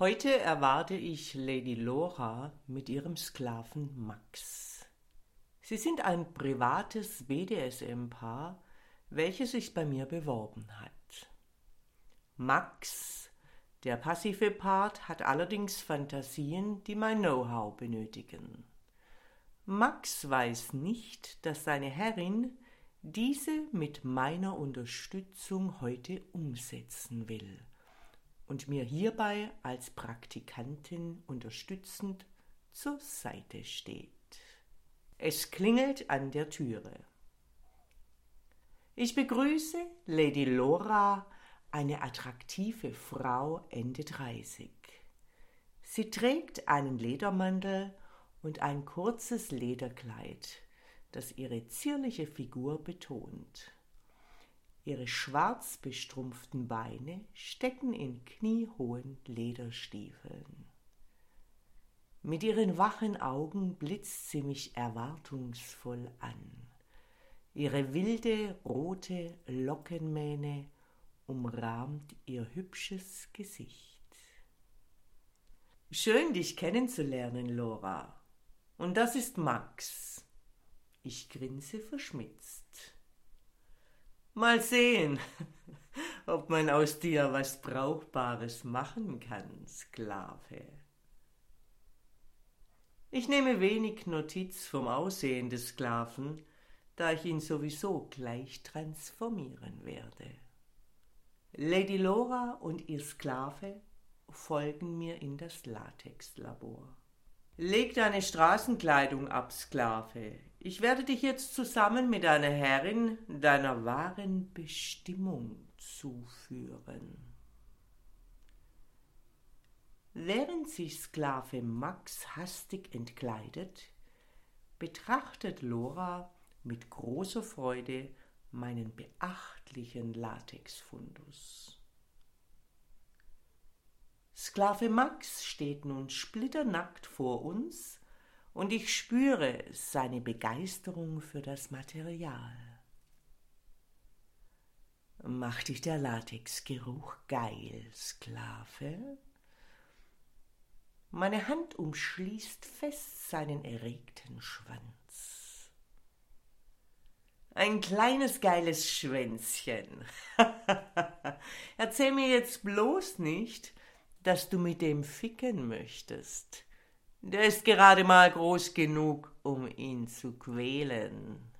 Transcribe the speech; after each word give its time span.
Heute 0.00 0.38
erwarte 0.38 0.94
ich 0.94 1.34
Lady 1.34 1.74
Laura 1.74 2.52
mit 2.68 2.88
ihrem 2.88 3.16
Sklaven 3.16 3.90
Max. 3.96 4.86
Sie 5.60 5.76
sind 5.76 6.02
ein 6.02 6.34
privates 6.34 7.24
BDSM-Paar, 7.26 8.62
welches 9.10 9.50
sich 9.50 9.74
bei 9.74 9.84
mir 9.84 10.06
beworben 10.06 10.68
hat. 10.80 11.32
Max, 12.36 13.28
der 13.82 13.96
passive 13.96 14.52
Part, 14.52 15.08
hat 15.08 15.22
allerdings 15.22 15.80
Fantasien, 15.80 16.84
die 16.84 16.94
mein 16.94 17.18
Know-how 17.18 17.76
benötigen. 17.76 18.62
Max 19.66 20.30
weiß 20.30 20.74
nicht, 20.74 21.44
dass 21.44 21.64
seine 21.64 21.90
Herrin 21.90 22.56
diese 23.02 23.66
mit 23.72 24.04
meiner 24.04 24.56
Unterstützung 24.56 25.80
heute 25.80 26.22
umsetzen 26.30 27.28
will 27.28 27.64
und 28.48 28.66
mir 28.66 28.82
hierbei 28.82 29.50
als 29.62 29.90
Praktikantin 29.90 31.22
unterstützend 31.26 32.26
zur 32.72 32.98
Seite 32.98 33.62
steht. 33.64 34.10
Es 35.18 35.50
klingelt 35.50 36.08
an 36.10 36.30
der 36.30 36.48
Türe. 36.48 37.04
Ich 38.94 39.14
begrüße 39.14 39.78
Lady 40.06 40.44
Laura, 40.44 41.30
eine 41.70 42.02
attraktive 42.02 42.92
Frau 42.92 43.66
Ende 43.68 44.04
30. 44.04 44.70
Sie 45.82 46.10
trägt 46.10 46.68
einen 46.68 46.98
Ledermantel 46.98 47.94
und 48.42 48.60
ein 48.60 48.84
kurzes 48.84 49.50
Lederkleid, 49.50 50.62
das 51.12 51.32
ihre 51.32 51.66
zierliche 51.68 52.26
Figur 52.26 52.82
betont. 52.82 53.77
Ihre 54.88 55.06
schwarz 55.06 55.76
bestrumpften 55.76 56.66
Beine 56.66 57.22
stecken 57.34 57.92
in 57.92 58.24
kniehohen 58.24 59.18
Lederstiefeln. 59.26 60.64
Mit 62.22 62.42
ihren 62.42 62.78
wachen 62.78 63.20
Augen 63.20 63.74
blitzt 63.74 64.30
sie 64.30 64.40
mich 64.40 64.74
erwartungsvoll 64.78 66.10
an. 66.20 66.40
Ihre 67.52 67.92
wilde 67.92 68.58
rote 68.64 69.38
Lockenmähne 69.46 70.70
umrahmt 71.26 72.16
ihr 72.24 72.48
hübsches 72.54 73.28
Gesicht. 73.34 74.00
Schön, 75.90 76.32
dich 76.32 76.56
kennenzulernen, 76.56 77.50
Lora. 77.50 78.18
Und 78.78 78.96
das 78.96 79.16
ist 79.16 79.36
Max. 79.36 80.24
Ich 81.02 81.28
grinse 81.28 81.78
verschmitzt. 81.78 82.97
Mal 84.38 84.62
sehen, 84.62 85.18
ob 86.26 86.48
man 86.48 86.70
aus 86.70 87.00
dir 87.00 87.32
was 87.32 87.60
Brauchbares 87.60 88.62
machen 88.62 89.18
kann, 89.18 89.66
Sklave. 89.66 90.62
Ich 93.10 93.28
nehme 93.28 93.58
wenig 93.58 94.06
Notiz 94.06 94.64
vom 94.64 94.86
Aussehen 94.86 95.50
des 95.50 95.70
Sklaven, 95.70 96.40
da 96.94 97.10
ich 97.10 97.24
ihn 97.24 97.40
sowieso 97.40 98.06
gleich 98.10 98.62
transformieren 98.62 99.84
werde. 99.84 100.30
Lady 101.54 101.96
Laura 101.96 102.58
und 102.60 102.88
ihr 102.88 103.00
Sklave 103.00 103.80
folgen 104.30 104.98
mir 104.98 105.20
in 105.20 105.36
das 105.36 105.66
Latexlabor. 105.66 106.96
Leg 107.56 107.94
deine 107.94 108.22
Straßenkleidung 108.22 109.26
ab, 109.26 109.50
Sklave. 109.50 110.47
Ich 110.60 110.80
werde 110.80 111.04
dich 111.04 111.22
jetzt 111.22 111.54
zusammen 111.54 112.10
mit 112.10 112.24
deiner 112.24 112.50
Herrin 112.50 113.18
deiner 113.28 113.84
wahren 113.84 114.52
Bestimmung 114.52 115.68
zuführen. 115.76 117.16
Während 120.14 120.68
sich 120.68 121.00
Sklave 121.00 121.62
Max 121.62 122.34
hastig 122.34 122.92
entkleidet, 122.92 123.92
betrachtet 124.80 125.62
Lora 125.62 126.34
mit 126.64 126.90
großer 126.90 127.44
Freude 127.44 128.10
meinen 128.50 128.94
beachtlichen 128.96 130.12
Latexfundus. 130.12 131.80
Sklave 134.34 134.88
Max 134.88 135.44
steht 135.44 135.84
nun 135.84 136.10
splitternackt 136.10 137.06
vor 137.06 137.44
uns 137.44 138.00
und 138.58 138.72
ich 138.72 138.92
spüre 138.92 139.62
seine 139.70 140.20
Begeisterung 140.20 141.20
für 141.20 141.40
das 141.40 141.70
Material. 141.70 142.56
Macht 145.22 145.68
dich 145.68 145.80
der 145.80 145.96
Latexgeruch 145.96 147.14
geil, 147.28 147.88
Sklave? 147.94 149.16
Meine 151.12 151.46
Hand 151.46 151.76
umschließt 151.76 152.64
fest 152.64 153.30
seinen 153.30 153.64
erregten 153.64 154.42
Schwanz. 154.42 155.70
Ein 157.54 157.80
kleines 157.80 158.40
geiles 158.40 158.90
Schwänzchen. 158.90 160.04
Erzähl 161.76 162.10
mir 162.10 162.28
jetzt 162.28 162.64
bloß 162.64 163.20
nicht, 163.20 163.72
dass 164.24 164.48
du 164.48 164.58
mit 164.58 164.82
dem 164.82 165.04
ficken 165.04 165.68
möchtest. 165.68 166.64
Der 167.20 167.44
ist 167.44 167.64
gerade 167.64 168.04
mal 168.04 168.30
groß 168.30 168.74
genug, 168.74 169.34
um 169.42 169.68
ihn 169.76 170.06
zu 170.06 170.38
quälen. 170.38 171.50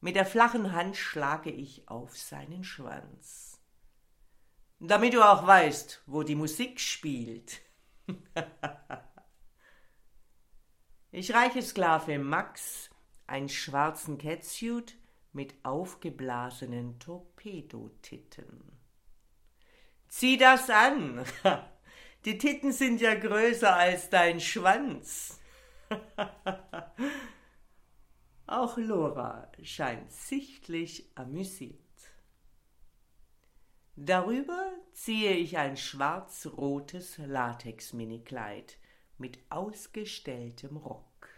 Mit 0.00 0.16
der 0.16 0.26
flachen 0.26 0.72
Hand 0.72 0.96
schlage 0.96 1.50
ich 1.50 1.88
auf 1.88 2.16
seinen 2.16 2.62
Schwanz. 2.62 3.60
Damit 4.78 5.14
du 5.14 5.22
auch 5.22 5.46
weißt, 5.46 6.02
wo 6.06 6.22
die 6.22 6.36
Musik 6.36 6.78
spielt. 6.78 7.60
ich 11.10 11.34
reiche 11.34 11.62
Sklave 11.62 12.18
Max 12.18 12.90
einen 13.26 13.48
schwarzen 13.48 14.18
Catsuit 14.18 14.96
mit 15.32 15.54
aufgeblasenen 15.64 16.98
Torpedotitten. 17.00 18.78
Zieh 20.06 20.36
das 20.36 20.70
an! 20.70 21.24
Die 22.24 22.38
Titten 22.38 22.72
sind 22.72 23.00
ja 23.00 23.14
größer 23.14 23.74
als 23.74 24.10
dein 24.10 24.40
Schwanz. 24.40 25.38
Auch 28.46 28.76
Lora 28.78 29.50
scheint 29.62 30.10
sichtlich 30.10 31.10
amüsiert. 31.14 31.78
Darüber 33.94 34.72
ziehe 34.92 35.32
ich 35.32 35.58
ein 35.58 35.76
schwarz-rotes 35.76 37.18
Latex-Minikleid 37.18 38.78
mit 39.18 39.38
ausgestelltem 39.50 40.76
Rock. 40.76 41.28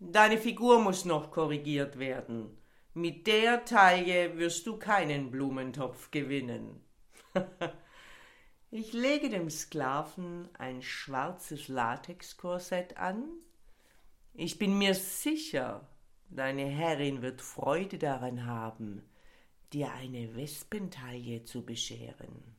Deine 0.00 0.38
Figur 0.38 0.80
muss 0.80 1.04
noch 1.04 1.30
korrigiert 1.30 1.98
werden. 1.98 2.58
Mit 2.94 3.26
der 3.26 3.64
Taille 3.64 4.36
wirst 4.36 4.66
du 4.66 4.76
keinen 4.76 5.30
Blumentopf 5.30 6.10
gewinnen. 6.10 6.84
Ich 8.74 8.94
lege 8.94 9.28
dem 9.28 9.50
Sklaven 9.50 10.48
ein 10.56 10.80
schwarzes 10.80 11.68
Latexkorsett 11.68 12.96
an. 12.96 13.22
Ich 14.32 14.58
bin 14.58 14.78
mir 14.78 14.94
sicher, 14.94 15.86
deine 16.30 16.64
Herrin 16.64 17.20
wird 17.20 17.42
Freude 17.42 17.98
daran 17.98 18.46
haben, 18.46 19.06
dir 19.74 19.92
eine 19.92 20.34
Wespentaille 20.34 21.44
zu 21.44 21.66
bescheren. 21.66 22.56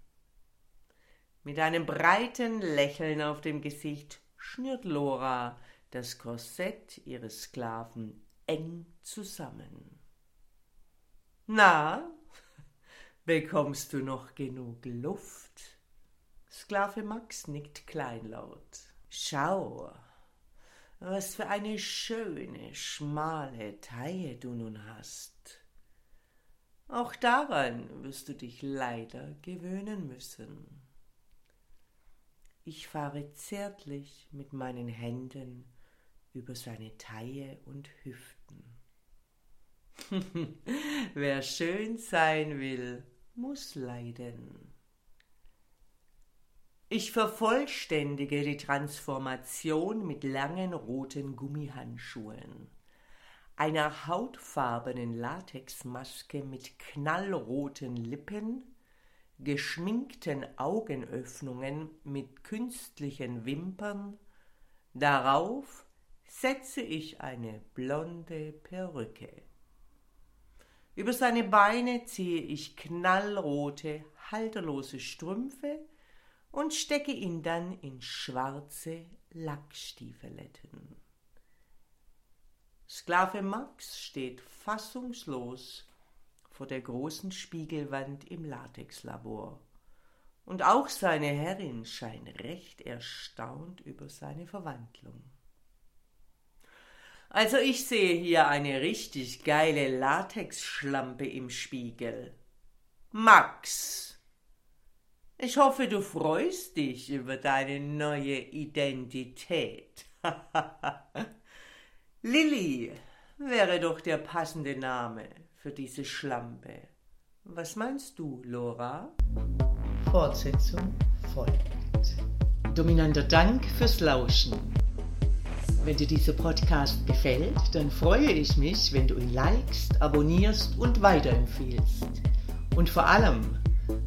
Mit 1.43 1.57
einem 1.57 1.88
breiten 1.88 2.61
Lächeln 2.61 3.23
auf 3.23 3.41
dem 3.41 3.61
Gesicht 3.61 4.21
schnürt 4.38 4.85
Lora 4.85 5.59
das 5.89 6.19
Korsett 6.19 7.01
ihres 7.07 7.41
Sklaven 7.41 8.23
eng 8.45 8.85
zusammen. 9.01 9.99
Na, 11.47 12.07
bekommst 13.25 13.93
du 13.93 14.03
noch 14.03 14.35
genug 14.35 14.85
Luft? 14.85 15.72
Sklave 16.53 17.01
Max 17.01 17.47
nickt 17.47 17.88
kleinlaut. 17.88 18.94
Schau, 19.09 19.91
was 21.00 21.33
für 21.33 21.47
eine 21.47 21.79
schöne, 21.79 22.75
schmale 22.75 23.81
Taille 23.81 24.35
du 24.35 24.53
nun 24.53 24.85
hast. 24.85 25.59
Auch 26.88 27.15
daran 27.15 28.03
wirst 28.03 28.29
du 28.29 28.35
dich 28.35 28.61
leider 28.61 29.31
gewöhnen 29.41 30.05
müssen. 30.05 30.83
Ich 32.63 32.88
fahre 32.88 33.33
zärtlich 33.33 34.29
mit 34.31 34.53
meinen 34.53 34.88
Händen 34.88 35.65
über 36.33 36.53
seine 36.53 36.95
Taille 37.00 37.61
und 37.65 37.89
Hüften. 38.03 38.77
Wer 41.15 41.41
schön 41.41 41.97
sein 41.97 42.59
will, 42.59 43.03
muss 43.33 43.73
leiden. 43.73 44.72
Ich 46.95 47.11
vervollständige 47.11 48.43
die 48.43 48.55
Transformation 48.55 50.05
mit 50.05 50.23
langen 50.23 50.75
roten 50.75 51.35
Gummihandschuhen, 51.35 52.69
einer 53.55 54.05
hautfarbenen 54.05 55.17
Latexmaske 55.17 56.43
mit 56.43 56.77
knallroten 56.77 57.95
Lippen, 57.95 58.75
geschminkten 59.39 60.45
Augenöffnungen 60.59 61.89
mit 62.03 62.43
künstlichen 62.43 63.43
Wimpern, 63.43 64.19
darauf 64.93 65.87
setze 66.27 66.81
ich 66.81 67.21
eine 67.21 67.61
blonde 67.73 68.51
Perücke. 68.51 69.41
Über 70.95 71.13
seine 71.13 71.43
Beine 71.43 72.05
ziehe 72.05 72.39
ich 72.39 72.77
knallrote, 72.77 74.05
halterlose 74.29 74.99
Strümpfe 74.99 75.79
und 76.53 76.71
stecke 76.71 77.11
ihn 77.11 77.41
dann 77.41 77.79
in 77.79 78.00
schwarze 78.00 79.07
Lackstiefeletten. 79.31 80.95
Sklave 82.88 83.41
Max 83.41 84.00
steht 84.00 84.39
fassungslos 84.39 85.89
vor 86.51 86.67
der 86.67 86.81
großen 86.81 87.31
Spiegelwand 87.31 88.29
im 88.29 88.45
Latexlabor. 88.45 89.59
Und 90.45 90.61
auch 90.61 90.89
seine 90.89 91.25
Herrin 91.25 91.85
scheint 91.85 92.39
recht 92.44 92.81
erstaunt 92.81 93.81
über 93.81 94.07
seine 94.07 94.45
Verwandlung. 94.45 95.23
Also 97.29 97.57
ich 97.57 97.88
sehe 97.88 98.15
hier 98.15 98.47
eine 98.47 98.81
richtig 98.81 99.44
geile 99.44 99.97
Latexschlampe 99.97 101.25
im 101.25 101.50
Spiegel. 101.50 102.38
Max, 103.09 104.22
ich 105.38 105.57
hoffe, 105.57 105.88
du 105.88 106.01
freust 106.01 106.77
dich 106.77 107.09
über 107.09 107.38
deine 107.38 107.80
neue 107.80 108.39
Identität. 108.39 110.06
Lilly 112.21 112.91
wäre 113.38 113.80
doch 113.80 114.00
der 114.00 114.18
passende 114.18 114.77
Name 114.77 115.27
für 115.56 115.71
diese 115.71 116.06
Schlampe. 116.06 116.88
Was 117.44 117.75
meinst 117.75 118.18
du, 118.19 118.41
Lora? 118.45 119.12
Fortsetzung 120.12 120.94
folgt. 121.33 121.53
Dominanter 122.75 123.24
Dank 123.24 123.65
fürs 123.77 124.00
Lauschen. 124.00 124.53
Wenn 125.83 125.97
dir 125.97 126.07
dieser 126.07 126.33
Podcast 126.33 127.06
gefällt, 127.06 127.59
dann 127.74 127.91
freue 127.91 128.31
ich 128.31 128.56
mich, 128.56 128.94
wenn 128.94 129.07
du 129.07 129.15
ihn 129.15 129.33
likest, 129.33 130.01
abonnierst 130.01 130.77
und 130.77 131.01
weiterempfiehlst. 131.01 132.07
Und 132.77 132.89
vor 132.89 133.06
allem, 133.06 133.57